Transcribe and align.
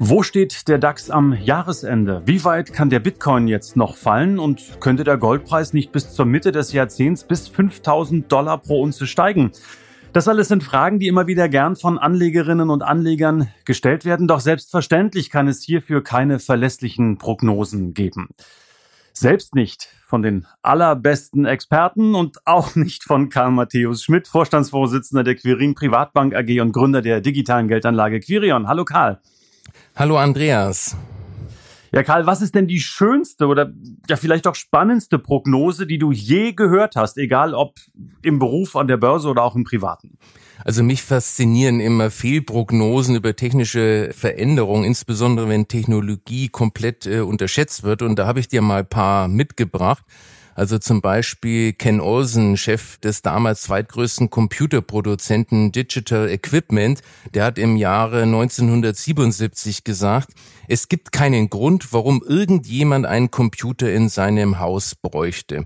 Wo 0.00 0.22
steht 0.22 0.68
der 0.68 0.78
DAX 0.78 1.10
am 1.10 1.32
Jahresende? 1.32 2.22
Wie 2.24 2.44
weit 2.44 2.72
kann 2.72 2.88
der 2.88 3.00
Bitcoin 3.00 3.48
jetzt 3.48 3.76
noch 3.76 3.96
fallen 3.96 4.38
und 4.38 4.80
könnte 4.80 5.02
der 5.02 5.18
Goldpreis 5.18 5.72
nicht 5.72 5.90
bis 5.90 6.12
zur 6.12 6.24
Mitte 6.24 6.52
des 6.52 6.72
Jahrzehnts 6.72 7.24
bis 7.24 7.48
5000 7.48 8.30
Dollar 8.30 8.58
pro 8.58 8.80
Unze 8.80 9.08
steigen? 9.08 9.50
Das 10.12 10.28
alles 10.28 10.46
sind 10.46 10.62
Fragen, 10.62 11.00
die 11.00 11.08
immer 11.08 11.26
wieder 11.26 11.48
gern 11.48 11.74
von 11.74 11.98
Anlegerinnen 11.98 12.70
und 12.70 12.82
Anlegern 12.82 13.48
gestellt 13.64 14.04
werden, 14.04 14.28
doch 14.28 14.38
selbstverständlich 14.38 15.30
kann 15.30 15.48
es 15.48 15.64
hierfür 15.64 16.04
keine 16.04 16.38
verlässlichen 16.38 17.18
Prognosen 17.18 17.92
geben. 17.92 18.28
Selbst 19.12 19.56
nicht 19.56 19.88
von 20.06 20.22
den 20.22 20.46
allerbesten 20.62 21.44
Experten 21.44 22.14
und 22.14 22.46
auch 22.46 22.76
nicht 22.76 23.02
von 23.02 23.30
Karl 23.30 23.50
Matthäus 23.50 24.04
Schmidt, 24.04 24.28
Vorstandsvorsitzender 24.28 25.24
der 25.24 25.34
Quirin 25.34 25.74
Privatbank 25.74 26.36
AG 26.36 26.60
und 26.60 26.70
Gründer 26.70 27.02
der 27.02 27.20
digitalen 27.20 27.66
Geldanlage 27.66 28.20
Quirion. 28.20 28.68
Hallo 28.68 28.84
Karl. 28.84 29.20
Hallo 29.96 30.16
Andreas. 30.16 30.96
Ja, 31.92 32.02
Karl, 32.02 32.26
was 32.26 32.42
ist 32.42 32.54
denn 32.54 32.68
die 32.68 32.80
schönste 32.80 33.46
oder 33.46 33.72
ja 34.08 34.16
vielleicht 34.16 34.46
auch 34.46 34.54
spannendste 34.54 35.18
Prognose, 35.18 35.86
die 35.86 35.98
du 35.98 36.12
je 36.12 36.52
gehört 36.52 36.96
hast, 36.96 37.16
egal 37.16 37.54
ob 37.54 37.76
im 38.22 38.38
Beruf, 38.38 38.76
an 38.76 38.88
der 38.88 38.98
Börse 38.98 39.28
oder 39.28 39.42
auch 39.42 39.56
im 39.56 39.64
Privaten? 39.64 40.18
Also 40.64 40.82
mich 40.82 41.02
faszinieren 41.02 41.80
immer 41.80 42.10
Fehlprognosen 42.10 43.14
über 43.14 43.34
technische 43.36 44.10
Veränderungen, 44.12 44.84
insbesondere 44.84 45.48
wenn 45.48 45.68
Technologie 45.68 46.48
komplett 46.48 47.06
äh, 47.06 47.20
unterschätzt 47.20 47.84
wird. 47.84 48.02
Und 48.02 48.18
da 48.18 48.26
habe 48.26 48.40
ich 48.40 48.48
dir 48.48 48.60
mal 48.60 48.80
ein 48.80 48.88
paar 48.88 49.28
mitgebracht. 49.28 50.04
Also 50.58 50.76
zum 50.78 51.00
Beispiel 51.00 51.72
Ken 51.72 52.00
Olsen, 52.00 52.56
Chef 52.56 52.98
des 52.98 53.22
damals 53.22 53.62
zweitgrößten 53.62 54.28
Computerproduzenten 54.28 55.70
Digital 55.70 56.28
Equipment, 56.28 57.00
der 57.32 57.44
hat 57.44 57.58
im 57.58 57.76
Jahre 57.76 58.22
1977 58.22 59.84
gesagt, 59.84 60.30
es 60.66 60.88
gibt 60.88 61.12
keinen 61.12 61.48
Grund, 61.48 61.92
warum 61.92 62.24
irgendjemand 62.26 63.06
einen 63.06 63.30
Computer 63.30 63.92
in 63.92 64.08
seinem 64.08 64.58
Haus 64.58 64.96
bräuchte. 64.96 65.64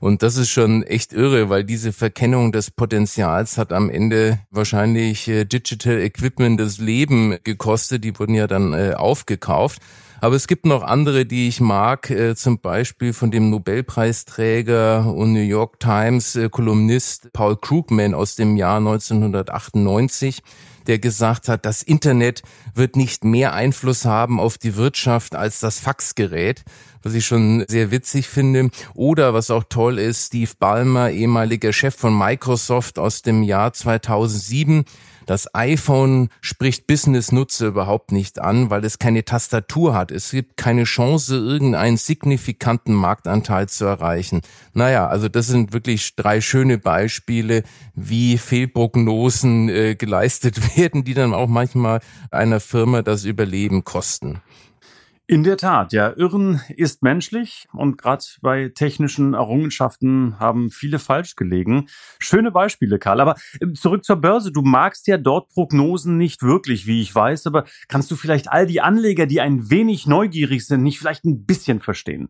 Und 0.00 0.22
das 0.22 0.36
ist 0.36 0.50
schon 0.50 0.82
echt 0.82 1.14
irre, 1.14 1.48
weil 1.48 1.64
diese 1.64 1.94
Verkennung 1.94 2.52
des 2.52 2.70
Potenzials 2.70 3.56
hat 3.56 3.72
am 3.72 3.88
Ende 3.88 4.40
wahrscheinlich 4.50 5.26
äh, 5.26 5.46
Digital 5.46 5.98
Equipment 6.02 6.60
das 6.60 6.76
Leben 6.76 7.38
gekostet. 7.44 8.04
Die 8.04 8.18
wurden 8.18 8.34
ja 8.34 8.46
dann 8.46 8.74
äh, 8.74 8.92
aufgekauft. 8.92 9.80
Aber 10.20 10.36
es 10.36 10.46
gibt 10.46 10.66
noch 10.66 10.82
andere, 10.82 11.26
die 11.26 11.48
ich 11.48 11.60
mag, 11.60 12.10
äh, 12.10 12.34
zum 12.34 12.60
Beispiel 12.60 13.12
von 13.12 13.30
dem 13.30 13.50
Nobelpreisträger 13.50 15.12
und 15.12 15.32
New 15.32 15.40
York 15.40 15.80
Times 15.80 16.36
äh, 16.36 16.48
Kolumnist 16.48 17.32
Paul 17.32 17.56
Krugman 17.56 18.14
aus 18.14 18.36
dem 18.36 18.56
Jahr 18.56 18.78
1998 18.78 20.42
der 20.86 20.98
gesagt 20.98 21.48
hat, 21.48 21.64
das 21.64 21.82
Internet 21.82 22.42
wird 22.74 22.96
nicht 22.96 23.24
mehr 23.24 23.54
Einfluss 23.54 24.04
haben 24.04 24.40
auf 24.40 24.58
die 24.58 24.76
Wirtschaft 24.76 25.34
als 25.34 25.60
das 25.60 25.80
Faxgerät, 25.80 26.64
was 27.02 27.14
ich 27.14 27.26
schon 27.26 27.64
sehr 27.68 27.90
witzig 27.90 28.28
finde. 28.28 28.70
Oder 28.94 29.34
was 29.34 29.50
auch 29.50 29.64
toll 29.68 29.98
ist, 29.98 30.26
Steve 30.26 30.50
Ballmer, 30.58 31.10
ehemaliger 31.10 31.72
Chef 31.72 31.94
von 31.94 32.16
Microsoft 32.16 32.98
aus 32.98 33.22
dem 33.22 33.42
Jahr 33.42 33.72
2007, 33.72 34.84
das 35.26 35.54
iPhone 35.54 36.28
spricht 36.40 36.86
Business-Nutzer 36.86 37.66
überhaupt 37.66 38.12
nicht 38.12 38.38
an, 38.38 38.70
weil 38.70 38.84
es 38.84 38.98
keine 38.98 39.24
Tastatur 39.24 39.94
hat. 39.94 40.10
Es 40.10 40.30
gibt 40.30 40.56
keine 40.56 40.84
Chance, 40.84 41.36
irgendeinen 41.36 41.96
signifikanten 41.96 42.94
Marktanteil 42.94 43.68
zu 43.68 43.84
erreichen. 43.84 44.42
Naja, 44.72 45.06
also 45.08 45.28
das 45.28 45.46
sind 45.46 45.72
wirklich 45.72 46.16
drei 46.16 46.40
schöne 46.40 46.78
Beispiele, 46.78 47.62
wie 47.94 48.38
Fehlprognosen 48.38 49.68
äh, 49.68 49.94
geleistet 49.94 50.76
werden, 50.76 51.04
die 51.04 51.14
dann 51.14 51.34
auch 51.34 51.48
manchmal 51.48 52.00
einer 52.30 52.60
Firma 52.60 53.02
das 53.02 53.24
Überleben 53.24 53.84
kosten. 53.84 54.40
In 55.26 55.42
der 55.42 55.56
Tat, 55.56 55.94
ja, 55.94 56.12
Irren 56.18 56.60
ist 56.76 57.02
menschlich 57.02 57.66
und 57.72 57.96
gerade 57.96 58.22
bei 58.42 58.68
technischen 58.68 59.32
Errungenschaften 59.32 60.38
haben 60.38 60.70
viele 60.70 60.98
falsch 60.98 61.34
gelegen. 61.34 61.86
Schöne 62.18 62.50
Beispiele, 62.50 62.98
Karl. 62.98 63.22
Aber 63.22 63.36
ähm, 63.62 63.74
zurück 63.74 64.04
zur 64.04 64.16
Börse. 64.16 64.52
Du 64.52 64.60
magst 64.60 65.06
ja 65.06 65.16
dort 65.16 65.48
Prognosen 65.48 66.18
nicht 66.18 66.42
wirklich, 66.42 66.86
wie 66.86 67.00
ich 67.00 67.14
weiß, 67.14 67.46
aber 67.46 67.64
kannst 67.88 68.10
du 68.10 68.16
vielleicht 68.16 68.52
all 68.52 68.66
die 68.66 68.82
Anleger, 68.82 69.24
die 69.24 69.40
ein 69.40 69.70
wenig 69.70 70.06
neugierig 70.06 70.66
sind, 70.66 70.82
nicht 70.82 70.98
vielleicht 70.98 71.24
ein 71.24 71.46
bisschen 71.46 71.80
verstehen? 71.80 72.28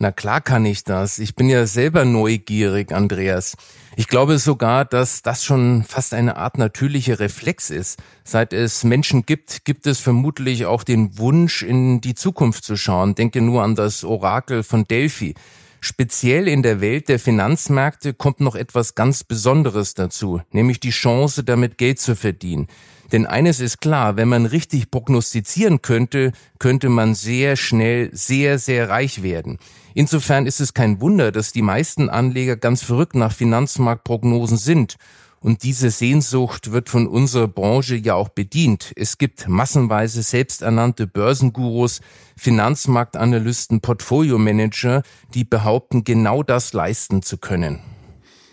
Na 0.00 0.12
klar 0.12 0.40
kann 0.40 0.64
ich 0.64 0.84
das. 0.84 1.18
Ich 1.18 1.34
bin 1.34 1.48
ja 1.48 1.66
selber 1.66 2.04
neugierig, 2.04 2.92
Andreas. 2.92 3.56
Ich 3.96 4.06
glaube 4.06 4.38
sogar, 4.38 4.84
dass 4.84 5.22
das 5.22 5.44
schon 5.44 5.82
fast 5.82 6.14
eine 6.14 6.36
Art 6.36 6.56
natürlicher 6.56 7.18
Reflex 7.18 7.68
ist. 7.68 7.98
Seit 8.22 8.52
es 8.52 8.84
Menschen 8.84 9.26
gibt, 9.26 9.64
gibt 9.64 9.88
es 9.88 9.98
vermutlich 9.98 10.66
auch 10.66 10.84
den 10.84 11.18
Wunsch, 11.18 11.64
in 11.64 12.00
die 12.00 12.14
Zukunft 12.14 12.62
zu 12.62 12.76
schauen. 12.76 13.16
Denke 13.16 13.40
nur 13.40 13.64
an 13.64 13.74
das 13.74 14.04
Orakel 14.04 14.62
von 14.62 14.84
Delphi. 14.84 15.34
Speziell 15.80 16.46
in 16.46 16.62
der 16.62 16.80
Welt 16.80 17.08
der 17.08 17.18
Finanzmärkte 17.18 18.14
kommt 18.14 18.38
noch 18.38 18.54
etwas 18.54 18.94
ganz 18.94 19.24
Besonderes 19.24 19.94
dazu, 19.94 20.40
nämlich 20.52 20.78
die 20.78 20.90
Chance, 20.90 21.42
damit 21.42 21.76
Geld 21.76 21.98
zu 21.98 22.14
verdienen. 22.14 22.68
Denn 23.12 23.26
eines 23.26 23.60
ist 23.60 23.80
klar, 23.80 24.16
wenn 24.16 24.28
man 24.28 24.46
richtig 24.46 24.90
prognostizieren 24.90 25.80
könnte, 25.82 26.32
könnte 26.58 26.88
man 26.88 27.14
sehr 27.14 27.56
schnell 27.56 28.10
sehr, 28.12 28.58
sehr 28.58 28.88
reich 28.88 29.22
werden. 29.22 29.58
Insofern 29.94 30.46
ist 30.46 30.60
es 30.60 30.74
kein 30.74 31.00
Wunder, 31.00 31.32
dass 31.32 31.52
die 31.52 31.62
meisten 31.62 32.10
Anleger 32.10 32.56
ganz 32.56 32.82
verrückt 32.82 33.14
nach 33.14 33.32
Finanzmarktprognosen 33.32 34.58
sind. 34.58 34.96
Und 35.40 35.62
diese 35.62 35.90
Sehnsucht 35.90 36.72
wird 36.72 36.88
von 36.88 37.06
unserer 37.06 37.46
Branche 37.46 37.94
ja 37.94 38.14
auch 38.14 38.28
bedient. 38.28 38.92
Es 38.96 39.18
gibt 39.18 39.48
massenweise 39.48 40.22
selbsternannte 40.22 41.06
Börsengurus, 41.06 42.00
Finanzmarktanalysten, 42.36 43.80
Portfoliomanager, 43.80 45.02
die 45.34 45.44
behaupten, 45.44 46.02
genau 46.02 46.42
das 46.42 46.72
leisten 46.72 47.22
zu 47.22 47.38
können. 47.38 47.78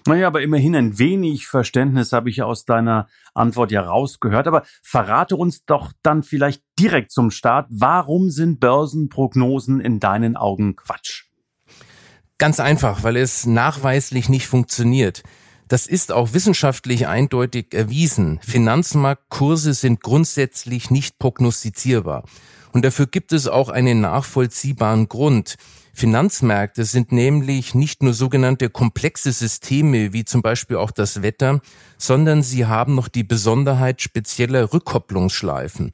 Naja, 0.07 0.27
aber 0.27 0.43
immerhin 0.43 0.75
ein 0.75 0.99
wenig 0.99 1.47
Verständnis 1.47 2.13
habe 2.13 2.29
ich 2.29 2.43
aus 2.43 2.65
deiner 2.65 3.07
Antwort 3.33 3.71
ja 3.71 3.81
rausgehört. 3.81 4.47
Aber 4.47 4.63
verrate 4.83 5.35
uns 5.35 5.65
doch 5.65 5.93
dann 6.03 6.21
vielleicht 6.21 6.61
direkt 6.79 7.11
zum 7.11 7.31
Start, 7.31 7.67
warum 7.71 8.29
sind 8.29 8.59
Börsenprognosen 8.59 9.79
in 9.79 9.99
deinen 9.99 10.37
Augen 10.37 10.75
Quatsch? 10.75 11.23
Ganz 12.37 12.59
einfach, 12.59 13.01
weil 13.03 13.17
es 13.17 13.47
nachweislich 13.47 14.29
nicht 14.29 14.47
funktioniert. 14.47 15.23
Das 15.67 15.87
ist 15.87 16.11
auch 16.11 16.33
wissenschaftlich 16.33 17.07
eindeutig 17.07 17.73
erwiesen. 17.73 18.39
Finanzmarktkurse 18.43 19.73
sind 19.73 20.01
grundsätzlich 20.01 20.91
nicht 20.91 21.17
prognostizierbar. 21.17 22.25
Und 22.73 22.85
dafür 22.85 23.07
gibt 23.07 23.31
es 23.31 23.47
auch 23.47 23.69
einen 23.69 24.01
nachvollziehbaren 24.01 25.07
Grund. 25.07 25.55
Finanzmärkte 25.95 26.83
sind 26.83 27.13
nämlich 27.13 27.73
nicht 27.73 28.03
nur 28.03 28.13
sogenannte 28.13 28.69
komplexe 28.69 29.31
Systeme 29.31 30.11
wie 30.11 30.25
zum 30.25 30.41
Beispiel 30.41 30.75
auch 30.75 30.91
das 30.91 31.21
Wetter, 31.21 31.61
sondern 31.97 32.43
sie 32.43 32.65
haben 32.65 32.95
noch 32.95 33.07
die 33.07 33.23
Besonderheit 33.23 34.01
spezieller 34.01 34.73
Rückkopplungsschleifen. 34.73 35.93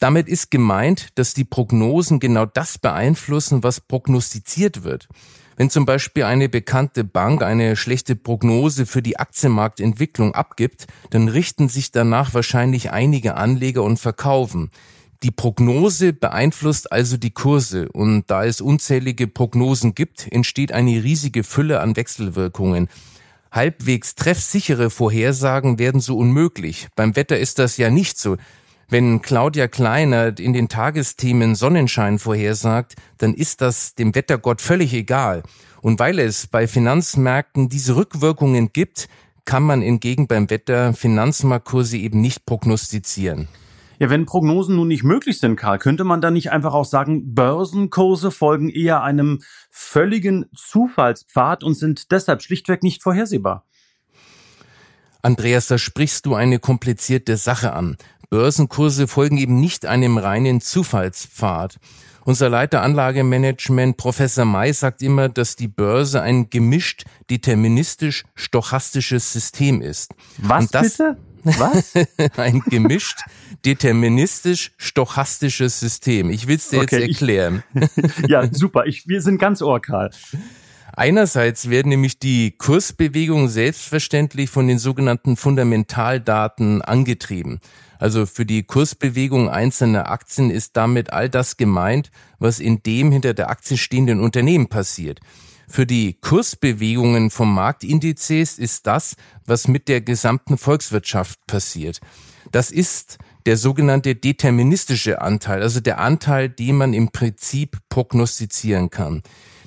Damit 0.00 0.26
ist 0.26 0.50
gemeint, 0.50 1.10
dass 1.14 1.34
die 1.34 1.44
Prognosen 1.44 2.18
genau 2.18 2.46
das 2.46 2.78
beeinflussen, 2.78 3.62
was 3.62 3.80
prognostiziert 3.80 4.82
wird. 4.82 5.06
Wenn 5.56 5.70
zum 5.70 5.86
Beispiel 5.86 6.24
eine 6.24 6.48
bekannte 6.48 7.04
Bank 7.04 7.44
eine 7.44 7.76
schlechte 7.76 8.16
Prognose 8.16 8.86
für 8.86 9.02
die 9.02 9.20
Aktienmarktentwicklung 9.20 10.34
abgibt, 10.34 10.88
dann 11.10 11.28
richten 11.28 11.68
sich 11.68 11.92
danach 11.92 12.34
wahrscheinlich 12.34 12.90
einige 12.90 13.36
Anleger 13.36 13.84
und 13.84 13.98
verkaufen. 13.98 14.72
Die 15.22 15.30
Prognose 15.30 16.12
beeinflusst 16.12 16.90
also 16.90 17.16
die 17.16 17.30
Kurse 17.30 17.88
und 17.92 18.24
da 18.28 18.44
es 18.44 18.60
unzählige 18.60 19.28
Prognosen 19.28 19.94
gibt, 19.94 20.26
entsteht 20.32 20.72
eine 20.72 21.04
riesige 21.04 21.44
Fülle 21.44 21.80
an 21.80 21.94
Wechselwirkungen. 21.94 22.88
Halbwegs 23.52 24.16
treffsichere 24.16 24.90
Vorhersagen 24.90 25.78
werden 25.78 26.00
so 26.00 26.16
unmöglich. 26.18 26.88
Beim 26.96 27.14
Wetter 27.14 27.38
ist 27.38 27.60
das 27.60 27.76
ja 27.76 27.88
nicht 27.88 28.18
so. 28.18 28.36
Wenn 28.88 29.22
Claudia 29.22 29.68
Kleiner 29.68 30.36
in 30.38 30.52
den 30.52 30.68
Tagesthemen 30.68 31.54
Sonnenschein 31.54 32.18
vorhersagt, 32.18 32.96
dann 33.18 33.32
ist 33.32 33.60
das 33.60 33.94
dem 33.94 34.16
Wettergott 34.16 34.60
völlig 34.60 34.92
egal. 34.92 35.44
Und 35.82 36.00
weil 36.00 36.18
es 36.18 36.48
bei 36.48 36.66
Finanzmärkten 36.66 37.68
diese 37.68 37.94
Rückwirkungen 37.94 38.72
gibt, 38.72 39.08
kann 39.44 39.62
man 39.62 39.82
hingegen 39.82 40.26
beim 40.26 40.50
Wetter 40.50 40.94
Finanzmarktkurse 40.94 41.96
eben 41.96 42.20
nicht 42.20 42.44
prognostizieren. 42.44 43.48
Ja, 44.02 44.10
wenn 44.10 44.26
Prognosen 44.26 44.74
nun 44.74 44.88
nicht 44.88 45.04
möglich 45.04 45.38
sind, 45.38 45.54
Karl, 45.54 45.78
könnte 45.78 46.02
man 46.02 46.20
dann 46.20 46.32
nicht 46.32 46.50
einfach 46.50 46.74
auch 46.74 46.84
sagen, 46.84 47.36
Börsenkurse 47.36 48.32
folgen 48.32 48.68
eher 48.68 49.04
einem 49.04 49.42
völligen 49.70 50.46
Zufallspfad 50.56 51.62
und 51.62 51.74
sind 51.74 52.10
deshalb 52.10 52.42
schlichtweg 52.42 52.82
nicht 52.82 53.00
vorhersehbar? 53.00 53.64
Andreas, 55.22 55.68
da 55.68 55.78
sprichst 55.78 56.26
du 56.26 56.34
eine 56.34 56.58
komplizierte 56.58 57.36
Sache 57.36 57.74
an. 57.74 57.96
Börsenkurse 58.28 59.06
folgen 59.06 59.36
eben 59.36 59.60
nicht 59.60 59.86
einem 59.86 60.18
reinen 60.18 60.60
Zufallspfad. 60.60 61.78
Unser 62.24 62.48
Leiter 62.48 62.82
Anlagemanagement, 62.82 63.98
Professor 63.98 64.44
May, 64.44 64.72
sagt 64.72 65.02
immer, 65.02 65.28
dass 65.28 65.54
die 65.54 65.68
Börse 65.68 66.22
ein 66.22 66.50
gemischt 66.50 67.04
deterministisch 67.30 68.24
stochastisches 68.34 69.32
System 69.32 69.80
ist. 69.80 70.12
Was 70.38 70.66
das, 70.72 70.96
bitte? 70.96 71.16
Was? 71.44 71.94
ein 72.36 72.60
gemischt 72.60 73.20
deterministisch 73.64 74.72
stochastisches 74.76 75.80
System. 75.80 76.30
Ich 76.30 76.46
will 76.46 76.56
es 76.56 76.68
dir 76.68 76.80
okay, 76.80 77.00
jetzt 77.00 77.08
erklären. 77.08 77.62
Ich, 77.74 78.28
ja, 78.28 78.52
super. 78.52 78.86
Ich, 78.86 79.06
wir 79.08 79.20
sind 79.20 79.38
ganz 79.38 79.62
ohr, 79.62 79.80
Karl. 79.80 80.10
Einerseits 80.94 81.70
werden 81.70 81.88
nämlich 81.88 82.18
die 82.18 82.50
Kursbewegungen 82.50 83.48
selbstverständlich 83.48 84.50
von 84.50 84.68
den 84.68 84.78
sogenannten 84.78 85.36
Fundamentaldaten 85.36 86.82
angetrieben. 86.82 87.60
Also 87.98 88.26
für 88.26 88.44
die 88.44 88.64
Kursbewegung 88.64 89.48
einzelner 89.48 90.10
Aktien 90.10 90.50
ist 90.50 90.76
damit 90.76 91.12
all 91.12 91.30
das 91.30 91.56
gemeint, 91.56 92.10
was 92.38 92.58
in 92.60 92.82
dem 92.82 93.10
hinter 93.10 93.32
der 93.32 93.48
Aktie 93.48 93.78
stehenden 93.78 94.20
Unternehmen 94.20 94.66
passiert. 94.66 95.20
Für 95.72 95.86
die 95.86 96.18
Kursbewegungen 96.20 97.30
vom 97.30 97.54
Marktindizes 97.54 98.58
ist 98.58 98.86
das, 98.86 99.16
was 99.46 99.68
mit 99.68 99.88
der 99.88 100.02
gesamten 100.02 100.58
Volkswirtschaft 100.58 101.46
passiert. 101.46 101.98
Das 102.50 102.70
ist 102.70 103.16
der 103.46 103.56
sogenannte 103.56 104.14
deterministische 104.14 105.22
Anteil, 105.22 105.62
also 105.62 105.80
der 105.80 105.98
Anteil, 105.98 106.50
den 106.50 106.76
man 106.76 106.92
im 106.92 107.08
Prinzip 107.08 107.78
prognostizieren 107.88 108.90
kann. 108.90 109.22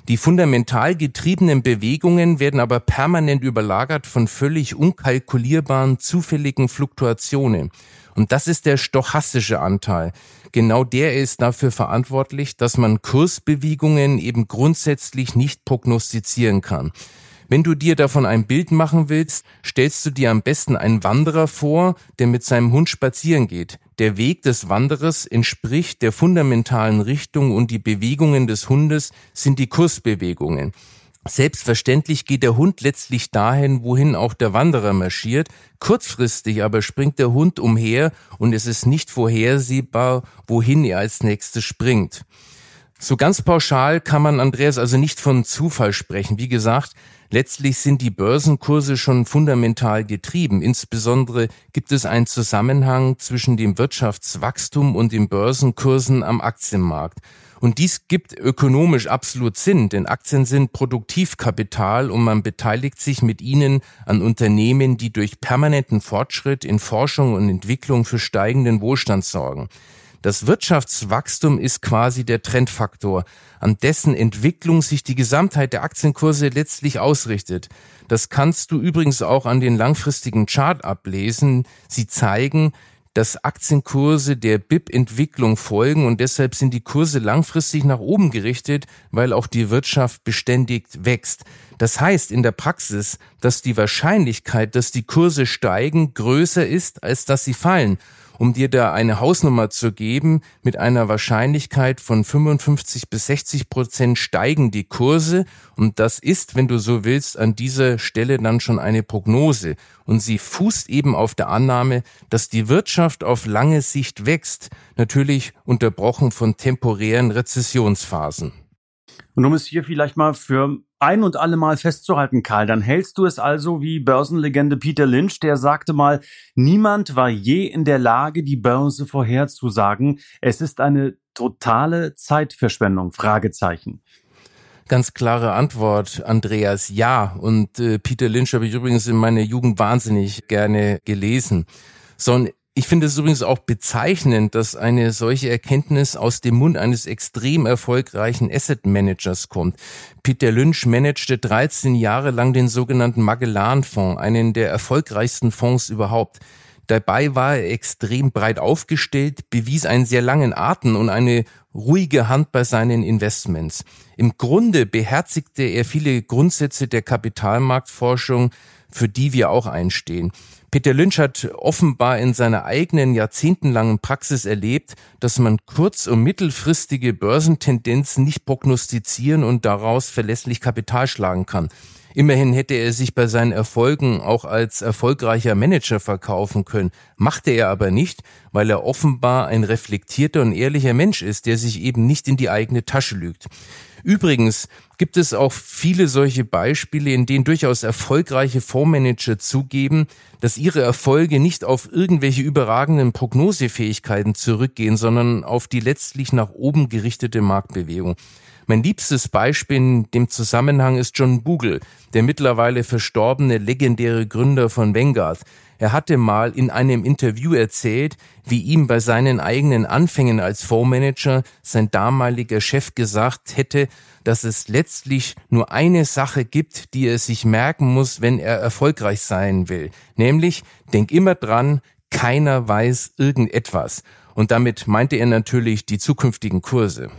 Die 0.08 0.16
fundamental 0.16 0.94
getriebenen 0.94 1.62
Bewegungen 1.62 2.38
werden 2.38 2.60
aber 2.60 2.78
permanent 2.78 3.42
überlagert 3.42 4.06
von 4.06 4.28
völlig 4.28 4.76
unkalkulierbaren, 4.76 5.98
zufälligen 5.98 6.68
Fluktuationen. 6.68 7.72
Und 8.14 8.30
das 8.30 8.46
ist 8.46 8.66
der 8.66 8.76
stochastische 8.76 9.58
Anteil. 9.58 10.12
Genau 10.52 10.84
der 10.84 11.16
ist 11.16 11.42
dafür 11.42 11.72
verantwortlich, 11.72 12.56
dass 12.56 12.78
man 12.78 13.02
Kursbewegungen 13.02 14.18
eben 14.18 14.46
grundsätzlich 14.46 15.34
nicht 15.34 15.64
prognostizieren 15.64 16.60
kann. 16.60 16.92
Wenn 17.48 17.64
du 17.64 17.74
dir 17.74 17.96
davon 17.96 18.26
ein 18.26 18.46
Bild 18.46 18.70
machen 18.70 19.08
willst, 19.08 19.44
stellst 19.64 20.06
du 20.06 20.10
dir 20.10 20.30
am 20.30 20.42
besten 20.42 20.76
einen 20.76 21.02
Wanderer 21.02 21.48
vor, 21.48 21.96
der 22.20 22.28
mit 22.28 22.44
seinem 22.44 22.70
Hund 22.70 22.88
spazieren 22.88 23.48
geht. 23.48 23.80
Der 23.98 24.18
Weg 24.18 24.42
des 24.42 24.68
Wanderers 24.68 25.24
entspricht 25.24 26.02
der 26.02 26.12
fundamentalen 26.12 27.00
Richtung 27.00 27.56
und 27.56 27.70
die 27.70 27.78
Bewegungen 27.78 28.46
des 28.46 28.68
Hundes 28.68 29.10
sind 29.32 29.58
die 29.58 29.68
Kursbewegungen. 29.68 30.72
Selbstverständlich 31.26 32.26
geht 32.26 32.42
der 32.42 32.58
Hund 32.58 32.82
letztlich 32.82 33.30
dahin, 33.30 33.82
wohin 33.82 34.14
auch 34.14 34.34
der 34.34 34.52
Wanderer 34.52 34.92
marschiert. 34.92 35.48
Kurzfristig 35.80 36.62
aber 36.62 36.82
springt 36.82 37.18
der 37.18 37.32
Hund 37.32 37.58
umher 37.58 38.12
und 38.38 38.52
es 38.52 38.66
ist 38.66 38.84
nicht 38.84 39.10
vorhersehbar, 39.10 40.24
wohin 40.46 40.84
er 40.84 40.98
als 40.98 41.22
nächstes 41.22 41.64
springt. 41.64 42.26
So 42.98 43.16
ganz 43.18 43.42
pauschal 43.42 44.00
kann 44.00 44.22
man 44.22 44.40
Andreas 44.40 44.78
also 44.78 44.96
nicht 44.96 45.20
von 45.20 45.44
Zufall 45.44 45.92
sprechen. 45.92 46.38
Wie 46.38 46.48
gesagt, 46.48 46.92
letztlich 47.30 47.76
sind 47.76 48.00
die 48.00 48.10
Börsenkurse 48.10 48.96
schon 48.96 49.26
fundamental 49.26 50.02
getrieben. 50.04 50.62
Insbesondere 50.62 51.48
gibt 51.74 51.92
es 51.92 52.06
einen 52.06 52.26
Zusammenhang 52.26 53.18
zwischen 53.18 53.58
dem 53.58 53.76
Wirtschaftswachstum 53.76 54.96
und 54.96 55.12
den 55.12 55.28
Börsenkursen 55.28 56.22
am 56.22 56.40
Aktienmarkt. 56.40 57.18
Und 57.60 57.78
dies 57.78 58.08
gibt 58.08 58.32
ökonomisch 58.38 59.08
absolut 59.08 59.58
Sinn, 59.58 59.90
denn 59.90 60.06
Aktien 60.06 60.46
sind 60.46 60.72
Produktivkapital 60.72 62.10
und 62.10 62.22
man 62.22 62.42
beteiligt 62.42 63.00
sich 63.00 63.20
mit 63.20 63.42
ihnen 63.42 63.80
an 64.06 64.22
Unternehmen, 64.22 64.96
die 64.96 65.12
durch 65.12 65.40
permanenten 65.40 66.00
Fortschritt 66.00 66.64
in 66.64 66.78
Forschung 66.78 67.34
und 67.34 67.48
Entwicklung 67.48 68.04
für 68.06 68.18
steigenden 68.18 68.80
Wohlstand 68.80 69.24
sorgen. 69.24 69.68
Das 70.22 70.46
Wirtschaftswachstum 70.46 71.58
ist 71.58 71.82
quasi 71.82 72.24
der 72.24 72.42
Trendfaktor, 72.42 73.24
an 73.60 73.76
dessen 73.78 74.14
Entwicklung 74.14 74.82
sich 74.82 75.02
die 75.02 75.14
Gesamtheit 75.14 75.72
der 75.72 75.82
Aktienkurse 75.82 76.48
letztlich 76.48 76.98
ausrichtet. 76.98 77.68
Das 78.08 78.28
kannst 78.28 78.70
du 78.70 78.80
übrigens 78.80 79.22
auch 79.22 79.46
an 79.46 79.60
den 79.60 79.76
langfristigen 79.76 80.46
Chart 80.46 80.84
ablesen. 80.84 81.64
Sie 81.88 82.06
zeigen, 82.06 82.72
dass 83.16 83.42
Aktienkurse 83.42 84.36
der 84.36 84.58
BIP-Entwicklung 84.58 85.56
folgen 85.56 86.06
und 86.06 86.20
deshalb 86.20 86.54
sind 86.54 86.74
die 86.74 86.82
Kurse 86.82 87.18
langfristig 87.18 87.82
nach 87.82 87.98
oben 87.98 88.30
gerichtet, 88.30 88.86
weil 89.10 89.32
auch 89.32 89.46
die 89.46 89.70
Wirtschaft 89.70 90.22
beständig 90.22 90.86
wächst. 90.98 91.44
Das 91.78 91.98
heißt 91.98 92.30
in 92.30 92.42
der 92.42 92.52
Praxis, 92.52 93.18
dass 93.40 93.62
die 93.62 93.76
Wahrscheinlichkeit, 93.76 94.74
dass 94.74 94.90
die 94.90 95.04
Kurse 95.04 95.46
steigen, 95.46 96.12
größer 96.12 96.66
ist, 96.66 97.02
als 97.02 97.24
dass 97.24 97.44
sie 97.44 97.54
fallen 97.54 97.96
um 98.38 98.52
dir 98.52 98.68
da 98.68 98.92
eine 98.92 99.20
Hausnummer 99.20 99.70
zu 99.70 99.92
geben, 99.92 100.42
mit 100.62 100.76
einer 100.76 101.08
Wahrscheinlichkeit 101.08 102.00
von 102.00 102.24
55 102.24 103.08
bis 103.08 103.26
60 103.26 103.68
Prozent 103.70 104.18
steigen 104.18 104.70
die 104.70 104.84
Kurse. 104.84 105.44
Und 105.76 105.98
das 105.98 106.18
ist, 106.18 106.54
wenn 106.54 106.68
du 106.68 106.78
so 106.78 107.04
willst, 107.04 107.38
an 107.38 107.54
dieser 107.54 107.98
Stelle 107.98 108.38
dann 108.38 108.60
schon 108.60 108.78
eine 108.78 109.02
Prognose. 109.02 109.76
Und 110.04 110.20
sie 110.20 110.38
fußt 110.38 110.88
eben 110.88 111.14
auf 111.14 111.34
der 111.34 111.48
Annahme, 111.48 112.02
dass 112.30 112.48
die 112.48 112.68
Wirtschaft 112.68 113.24
auf 113.24 113.46
lange 113.46 113.82
Sicht 113.82 114.26
wächst, 114.26 114.70
natürlich 114.96 115.52
unterbrochen 115.64 116.30
von 116.30 116.56
temporären 116.56 117.30
Rezessionsphasen. 117.30 118.65
Und 119.36 119.44
um 119.44 119.52
es 119.52 119.66
hier 119.66 119.84
vielleicht 119.84 120.16
mal 120.16 120.32
für 120.32 120.78
ein 120.98 121.22
und 121.22 121.36
alle 121.36 121.58
Mal 121.58 121.76
festzuhalten, 121.76 122.42
Karl, 122.42 122.66
dann 122.66 122.80
hältst 122.80 123.18
du 123.18 123.26
es 123.26 123.38
also 123.38 123.82
wie 123.82 124.00
Börsenlegende 124.00 124.78
Peter 124.78 125.04
Lynch, 125.04 125.40
der 125.40 125.58
sagte 125.58 125.92
mal, 125.92 126.20
niemand 126.54 127.16
war 127.16 127.28
je 127.28 127.66
in 127.66 127.84
der 127.84 127.98
Lage, 127.98 128.42
die 128.42 128.56
Börse 128.56 129.04
vorherzusagen. 129.04 130.20
Es 130.40 130.62
ist 130.62 130.80
eine 130.80 131.18
totale 131.34 132.14
Zeitverschwendung, 132.14 133.12
Fragezeichen. 133.12 134.00
Ganz 134.88 135.12
klare 135.12 135.52
Antwort, 135.52 136.24
Andreas, 136.24 136.88
ja. 136.88 137.36
Und 137.38 137.78
äh, 137.78 137.98
Peter 137.98 138.30
Lynch 138.30 138.54
habe 138.54 138.66
ich 138.66 138.72
übrigens 138.72 139.06
in 139.06 139.16
meiner 139.16 139.42
Jugend 139.42 139.78
wahnsinnig 139.78 140.48
gerne 140.48 141.00
gelesen. 141.04 141.66
So, 142.16 142.48
ich 142.78 142.86
finde 142.86 143.06
es 143.06 143.16
übrigens 143.16 143.42
auch 143.42 143.60
bezeichnend, 143.60 144.54
dass 144.54 144.76
eine 144.76 145.10
solche 145.10 145.48
Erkenntnis 145.48 146.14
aus 146.14 146.42
dem 146.42 146.56
Mund 146.56 146.76
eines 146.76 147.06
extrem 147.06 147.64
erfolgreichen 147.64 148.52
Asset 148.52 148.84
Managers 148.84 149.48
kommt. 149.48 149.76
Peter 150.22 150.52
Lynch 150.52 150.84
managte 150.84 151.38
13 151.38 151.94
Jahre 151.94 152.32
lang 152.32 152.52
den 152.52 152.68
sogenannten 152.68 153.22
Magellan-Fonds, 153.22 154.20
einen 154.20 154.52
der 154.52 154.68
erfolgreichsten 154.68 155.52
Fonds 155.52 155.88
überhaupt. 155.88 156.40
Dabei 156.86 157.34
war 157.34 157.56
er 157.56 157.70
extrem 157.72 158.30
breit 158.30 158.58
aufgestellt, 158.58 159.48
bewies 159.48 159.86
einen 159.86 160.04
sehr 160.04 160.20
langen 160.20 160.52
Atem 160.52 160.96
und 160.96 161.08
eine 161.08 161.44
ruhige 161.74 162.28
Hand 162.28 162.52
bei 162.52 162.62
seinen 162.62 163.02
Investments. 163.02 163.84
Im 164.18 164.36
Grunde 164.36 164.84
beherzigte 164.84 165.62
er 165.62 165.86
viele 165.86 166.20
Grundsätze 166.20 166.88
der 166.88 167.00
Kapitalmarktforschung, 167.00 168.50
für 168.90 169.08
die 169.08 169.32
wir 169.32 169.50
auch 169.50 169.66
einstehen. 169.66 170.32
Peter 170.70 170.92
Lynch 170.92 171.18
hat 171.18 171.48
offenbar 171.54 172.18
in 172.18 172.34
seiner 172.34 172.64
eigenen 172.64 173.14
jahrzehntelangen 173.14 173.98
Praxis 174.00 174.44
erlebt, 174.44 174.94
dass 175.20 175.38
man 175.38 175.58
kurz- 175.64 176.06
und 176.06 176.22
mittelfristige 176.22 177.14
Börsentendenzen 177.14 178.24
nicht 178.24 178.44
prognostizieren 178.44 179.44
und 179.44 179.64
daraus 179.64 180.10
verlässlich 180.10 180.60
Kapital 180.60 181.06
schlagen 181.06 181.46
kann. 181.46 181.68
Immerhin 182.16 182.54
hätte 182.54 182.72
er 182.72 182.94
sich 182.94 183.14
bei 183.14 183.26
seinen 183.26 183.52
Erfolgen 183.52 184.22
auch 184.22 184.46
als 184.46 184.80
erfolgreicher 184.80 185.54
Manager 185.54 186.00
verkaufen 186.00 186.64
können, 186.64 186.90
machte 187.16 187.50
er 187.50 187.68
aber 187.68 187.90
nicht, 187.90 188.22
weil 188.52 188.70
er 188.70 188.84
offenbar 188.84 189.48
ein 189.48 189.64
reflektierter 189.64 190.40
und 190.40 190.52
ehrlicher 190.52 190.94
Mensch 190.94 191.20
ist, 191.20 191.44
der 191.44 191.58
sich 191.58 191.78
eben 191.82 192.06
nicht 192.06 192.26
in 192.26 192.38
die 192.38 192.48
eigene 192.48 192.86
Tasche 192.86 193.16
lügt. 193.16 193.48
Übrigens 194.06 194.68
gibt 194.98 195.16
es 195.16 195.34
auch 195.34 195.52
viele 195.52 196.06
solche 196.06 196.44
Beispiele, 196.44 197.12
in 197.12 197.26
denen 197.26 197.42
durchaus 197.42 197.82
erfolgreiche 197.82 198.60
Fondsmanager 198.60 199.36
zugeben, 199.36 200.06
dass 200.40 200.58
ihre 200.58 200.80
Erfolge 200.80 201.40
nicht 201.40 201.64
auf 201.64 201.90
irgendwelche 201.90 202.42
überragenden 202.42 203.10
Prognosefähigkeiten 203.12 204.36
zurückgehen, 204.36 204.96
sondern 204.96 205.42
auf 205.42 205.66
die 205.66 205.80
letztlich 205.80 206.32
nach 206.32 206.50
oben 206.50 206.88
gerichtete 206.88 207.40
Marktbewegung. 207.40 208.14
Mein 208.68 208.84
liebstes 208.84 209.28
Beispiel 209.28 209.78
in 209.78 210.10
dem 210.12 210.28
Zusammenhang 210.28 210.98
ist 210.98 211.18
John 211.18 211.42
Bogle, 211.42 211.80
der 212.14 212.22
mittlerweile 212.22 212.84
verstorbene 212.84 213.58
legendäre 213.58 214.24
Gründer 214.28 214.70
von 214.70 214.94
Vanguard. 214.94 215.40
Er 215.78 215.92
hatte 215.92 216.16
mal 216.16 216.52
in 216.52 216.70
einem 216.70 217.04
Interview 217.04 217.54
erzählt, 217.54 218.16
wie 218.44 218.62
ihm 218.62 218.86
bei 218.86 219.00
seinen 219.00 219.40
eigenen 219.40 219.86
Anfängen 219.86 220.40
als 220.40 220.62
Fondsmanager 220.64 221.42
sein 221.62 221.90
damaliger 221.90 222.60
Chef 222.60 222.94
gesagt 222.94 223.56
hätte, 223.56 223.88
dass 224.24 224.44
es 224.44 224.68
letztlich 224.68 225.36
nur 225.50 225.70
eine 225.72 226.04
Sache 226.04 226.44
gibt, 226.44 226.94
die 226.94 227.06
er 227.06 227.18
sich 227.18 227.44
merken 227.44 227.92
muss, 227.92 228.20
wenn 228.20 228.38
er 228.38 228.56
erfolgreich 228.58 229.20
sein 229.20 229.68
will. 229.68 229.90
Nämlich, 230.16 230.62
denk 230.92 231.12
immer 231.12 231.34
dran, 231.34 231.80
keiner 232.10 232.66
weiß 232.66 233.14
irgendetwas. 233.18 234.02
Und 234.34 234.50
damit 234.50 234.86
meinte 234.86 235.16
er 235.16 235.26
natürlich 235.26 235.86
die 235.86 235.98
zukünftigen 235.98 236.62
Kurse. 236.62 237.10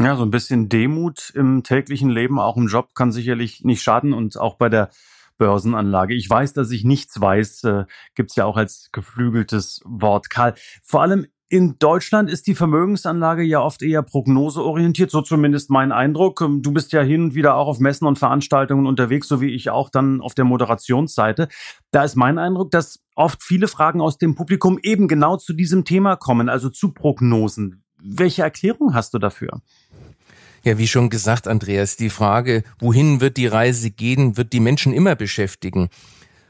Ja, 0.00 0.16
so 0.16 0.22
ein 0.22 0.30
bisschen 0.30 0.68
Demut 0.68 1.30
im 1.34 1.62
täglichen 1.62 2.10
Leben, 2.10 2.38
auch 2.38 2.56
im 2.56 2.68
Job, 2.68 2.94
kann 2.94 3.12
sicherlich 3.12 3.64
nicht 3.64 3.82
schaden 3.82 4.12
und 4.12 4.38
auch 4.38 4.54
bei 4.54 4.68
der 4.68 4.90
Börsenanlage. 5.40 6.14
Ich 6.14 6.28
weiß, 6.28 6.52
dass 6.52 6.70
ich 6.70 6.84
nichts 6.84 7.20
weiß, 7.20 7.64
äh, 7.64 7.84
gibt's 8.14 8.36
ja 8.36 8.44
auch 8.44 8.58
als 8.58 8.90
geflügeltes 8.92 9.80
Wort. 9.86 10.28
Karl, 10.28 10.54
vor 10.84 11.00
allem 11.00 11.26
in 11.48 11.78
Deutschland 11.80 12.30
ist 12.30 12.46
die 12.46 12.54
Vermögensanlage 12.54 13.42
ja 13.42 13.60
oft 13.60 13.82
eher 13.82 14.02
prognoseorientiert, 14.02 15.10
so 15.10 15.22
zumindest 15.22 15.70
mein 15.70 15.92
Eindruck. 15.92 16.42
Ähm, 16.42 16.60
du 16.62 16.72
bist 16.72 16.92
ja 16.92 17.00
hin 17.00 17.24
und 17.24 17.34
wieder 17.34 17.56
auch 17.56 17.66
auf 17.68 17.80
Messen 17.80 18.06
und 18.06 18.18
Veranstaltungen 18.18 18.86
unterwegs, 18.86 19.28
so 19.28 19.40
wie 19.40 19.52
ich 19.52 19.70
auch 19.70 19.88
dann 19.88 20.20
auf 20.20 20.34
der 20.34 20.44
Moderationsseite. 20.44 21.48
Da 21.90 22.04
ist 22.04 22.16
mein 22.16 22.38
Eindruck, 22.38 22.70
dass 22.70 23.00
oft 23.16 23.42
viele 23.42 23.66
Fragen 23.66 24.02
aus 24.02 24.18
dem 24.18 24.34
Publikum 24.34 24.78
eben 24.82 25.08
genau 25.08 25.38
zu 25.38 25.54
diesem 25.54 25.86
Thema 25.86 26.16
kommen, 26.16 26.50
also 26.50 26.68
zu 26.68 26.92
Prognosen. 26.92 27.82
Welche 28.02 28.42
Erklärung 28.42 28.94
hast 28.94 29.14
du 29.14 29.18
dafür? 29.18 29.62
Ja, 30.62 30.76
wie 30.76 30.88
schon 30.88 31.08
gesagt, 31.08 31.48
Andreas, 31.48 31.96
die 31.96 32.10
Frage, 32.10 32.64
wohin 32.78 33.22
wird 33.22 33.38
die 33.38 33.46
Reise 33.46 33.90
gehen, 33.90 34.36
wird 34.36 34.52
die 34.52 34.60
Menschen 34.60 34.92
immer 34.92 35.16
beschäftigen. 35.16 35.88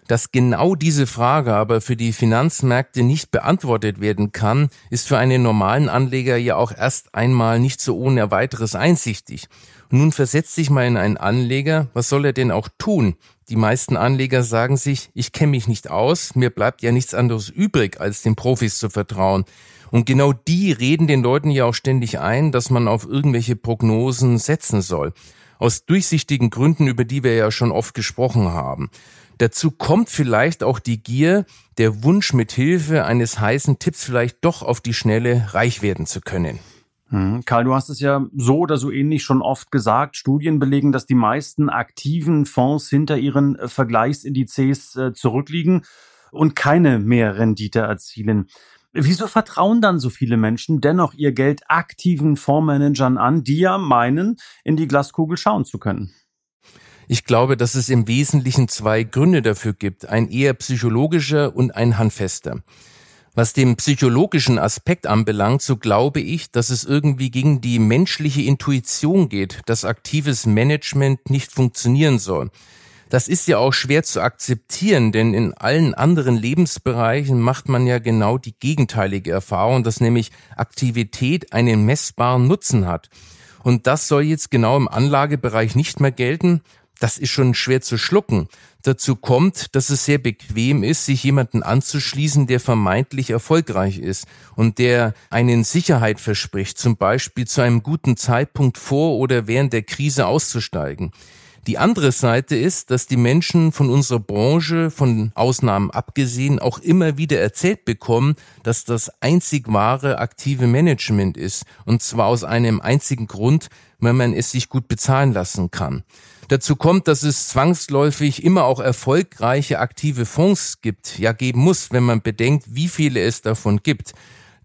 Dass 0.08 0.32
genau 0.32 0.74
diese 0.74 1.06
Frage 1.06 1.54
aber 1.54 1.80
für 1.80 1.94
die 1.94 2.12
Finanzmärkte 2.12 3.04
nicht 3.04 3.30
beantwortet 3.30 4.00
werden 4.00 4.32
kann, 4.32 4.68
ist 4.90 5.06
für 5.06 5.18
einen 5.18 5.42
normalen 5.42 5.88
Anleger 5.88 6.36
ja 6.36 6.56
auch 6.56 6.72
erst 6.76 7.14
einmal 7.14 7.60
nicht 7.60 7.80
so 7.80 7.96
ohne 7.96 8.32
weiteres 8.32 8.74
einsichtig. 8.74 9.46
Nun 9.88 10.10
versetzt 10.10 10.56
sich 10.56 10.70
mal 10.70 10.86
in 10.88 10.96
einen 10.96 11.16
Anleger, 11.16 11.86
was 11.94 12.08
soll 12.08 12.24
er 12.24 12.32
denn 12.32 12.50
auch 12.50 12.68
tun? 12.78 13.14
Die 13.48 13.56
meisten 13.56 13.96
Anleger 13.96 14.42
sagen 14.42 14.76
sich, 14.76 15.10
ich 15.14 15.30
kenne 15.30 15.52
mich 15.52 15.68
nicht 15.68 15.88
aus, 15.88 16.34
mir 16.34 16.50
bleibt 16.50 16.82
ja 16.82 16.90
nichts 16.90 17.14
anderes 17.14 17.48
übrig, 17.48 18.00
als 18.00 18.22
den 18.22 18.34
Profis 18.34 18.78
zu 18.78 18.90
vertrauen. 18.90 19.44
Und 19.90 20.06
genau 20.06 20.32
die 20.32 20.72
reden 20.72 21.06
den 21.06 21.22
Leuten 21.22 21.50
ja 21.50 21.64
auch 21.64 21.74
ständig 21.74 22.18
ein, 22.20 22.52
dass 22.52 22.70
man 22.70 22.88
auf 22.88 23.06
irgendwelche 23.06 23.56
Prognosen 23.56 24.38
setzen 24.38 24.82
soll. 24.82 25.12
Aus 25.58 25.84
durchsichtigen 25.84 26.50
Gründen, 26.50 26.86
über 26.86 27.04
die 27.04 27.22
wir 27.22 27.34
ja 27.34 27.50
schon 27.50 27.72
oft 27.72 27.94
gesprochen 27.94 28.48
haben. 28.48 28.90
Dazu 29.38 29.70
kommt 29.70 30.10
vielleicht 30.10 30.62
auch 30.62 30.78
die 30.78 31.02
Gier, 31.02 31.46
der 31.78 32.04
Wunsch 32.04 32.34
mit 32.34 32.52
Hilfe 32.52 33.04
eines 33.04 33.40
heißen 33.40 33.78
Tipps 33.78 34.04
vielleicht 34.04 34.44
doch 34.44 34.62
auf 34.62 34.80
die 34.80 34.94
Schnelle 34.94 35.48
reich 35.52 35.82
werden 35.82 36.06
zu 36.06 36.20
können. 36.20 36.58
Hm. 37.08 37.42
Karl, 37.44 37.64
du 37.64 37.74
hast 37.74 37.88
es 37.88 38.00
ja 38.00 38.26
so 38.36 38.58
oder 38.58 38.76
so 38.76 38.90
ähnlich 38.90 39.24
schon 39.24 39.42
oft 39.42 39.72
gesagt. 39.72 40.16
Studien 40.16 40.58
belegen, 40.58 40.92
dass 40.92 41.06
die 41.06 41.14
meisten 41.14 41.68
aktiven 41.68 42.46
Fonds 42.46 42.88
hinter 42.88 43.18
ihren 43.18 43.56
äh, 43.56 43.66
Vergleichsindizes 43.66 44.96
äh, 44.96 45.12
zurückliegen 45.12 45.82
und 46.30 46.54
keine 46.54 46.98
mehr 46.98 47.36
Rendite 47.36 47.80
erzielen. 47.80 48.48
Wieso 48.92 49.28
vertrauen 49.28 49.80
dann 49.80 50.00
so 50.00 50.10
viele 50.10 50.36
Menschen 50.36 50.80
dennoch 50.80 51.14
ihr 51.14 51.32
Geld 51.32 51.62
aktiven 51.68 52.36
Fondsmanagern 52.36 53.18
an, 53.18 53.44
die 53.44 53.58
ja 53.58 53.78
meinen, 53.78 54.36
in 54.64 54.76
die 54.76 54.88
Glaskugel 54.88 55.36
schauen 55.36 55.64
zu 55.64 55.78
können? 55.78 56.12
Ich 57.06 57.24
glaube, 57.24 57.56
dass 57.56 57.74
es 57.74 57.88
im 57.88 58.08
Wesentlichen 58.08 58.68
zwei 58.68 59.04
Gründe 59.04 59.42
dafür 59.42 59.74
gibt, 59.74 60.06
ein 60.06 60.28
eher 60.28 60.54
psychologischer 60.54 61.54
und 61.54 61.74
ein 61.74 61.98
handfester. 61.98 62.62
Was 63.34 63.52
den 63.52 63.76
psychologischen 63.76 64.58
Aspekt 64.58 65.06
anbelangt, 65.06 65.62
so 65.62 65.76
glaube 65.76 66.20
ich, 66.20 66.50
dass 66.50 66.70
es 66.70 66.84
irgendwie 66.84 67.30
gegen 67.30 67.60
die 67.60 67.78
menschliche 67.78 68.42
Intuition 68.42 69.28
geht, 69.28 69.60
dass 69.66 69.84
aktives 69.84 70.46
Management 70.46 71.30
nicht 71.30 71.52
funktionieren 71.52 72.18
soll. 72.18 72.50
Das 73.10 73.28
ist 73.28 73.48
ja 73.48 73.58
auch 73.58 73.72
schwer 73.72 74.02
zu 74.02 74.22
akzeptieren, 74.22 75.12
denn 75.12 75.34
in 75.34 75.52
allen 75.52 75.94
anderen 75.94 76.36
Lebensbereichen 76.36 77.40
macht 77.40 77.68
man 77.68 77.86
ja 77.86 77.98
genau 77.98 78.38
die 78.38 78.54
gegenteilige 78.58 79.32
Erfahrung, 79.32 79.82
dass 79.82 80.00
nämlich 80.00 80.30
Aktivität 80.56 81.52
einen 81.52 81.84
messbaren 81.84 82.46
Nutzen 82.46 82.86
hat. 82.86 83.10
Und 83.62 83.86
das 83.86 84.08
soll 84.08 84.22
jetzt 84.22 84.50
genau 84.50 84.76
im 84.76 84.88
Anlagebereich 84.88 85.74
nicht 85.74 86.00
mehr 86.00 86.12
gelten 86.12 86.62
das 87.00 87.16
ist 87.16 87.30
schon 87.30 87.54
schwer 87.54 87.80
zu 87.80 87.98
schlucken. 87.98 88.48
Dazu 88.82 89.16
kommt, 89.16 89.74
dass 89.74 89.90
es 89.90 90.04
sehr 90.04 90.18
bequem 90.18 90.84
ist, 90.84 91.06
sich 91.06 91.24
jemanden 91.24 91.62
anzuschließen, 91.62 92.46
der 92.46 92.60
vermeintlich 92.60 93.30
erfolgreich 93.30 93.98
ist 93.98 94.26
und 94.54 94.78
der 94.78 95.14
einen 95.30 95.64
Sicherheit 95.64 96.20
verspricht, 96.20 96.78
zum 96.78 96.98
Beispiel 96.98 97.46
zu 97.46 97.62
einem 97.62 97.82
guten 97.82 98.16
Zeitpunkt 98.16 98.78
vor 98.78 99.16
oder 99.16 99.46
während 99.46 99.72
der 99.72 99.82
Krise 99.82 100.26
auszusteigen. 100.26 101.10
Die 101.66 101.76
andere 101.76 102.10
Seite 102.10 102.56
ist, 102.56 102.90
dass 102.90 103.06
die 103.06 103.18
Menschen 103.18 103.72
von 103.72 103.90
unserer 103.90 104.20
Branche, 104.20 104.90
von 104.90 105.30
Ausnahmen 105.34 105.90
abgesehen, 105.90 106.58
auch 106.58 106.78
immer 106.78 107.18
wieder 107.18 107.38
erzählt 107.38 107.84
bekommen, 107.84 108.36
dass 108.62 108.84
das 108.84 109.10
einzig 109.20 109.70
wahre 109.70 110.18
aktive 110.18 110.66
Management 110.66 111.36
ist. 111.36 111.64
Und 111.84 112.02
zwar 112.02 112.26
aus 112.26 112.44
einem 112.44 112.80
einzigen 112.80 113.26
Grund, 113.26 113.68
wenn 113.98 114.16
man 114.16 114.32
es 114.32 114.50
sich 114.50 114.70
gut 114.70 114.88
bezahlen 114.88 115.34
lassen 115.34 115.70
kann. 115.70 116.02
Dazu 116.48 116.74
kommt, 116.76 117.06
dass 117.06 117.22
es 117.22 117.48
zwangsläufig 117.48 118.42
immer 118.42 118.64
auch 118.64 118.80
erfolgreiche 118.80 119.78
aktive 119.78 120.26
Fonds 120.26 120.80
gibt, 120.80 121.18
ja 121.18 121.32
geben 121.32 121.60
muss, 121.60 121.92
wenn 121.92 122.02
man 122.02 122.22
bedenkt, 122.22 122.74
wie 122.74 122.88
viele 122.88 123.20
es 123.20 123.42
davon 123.42 123.82
gibt. 123.82 124.14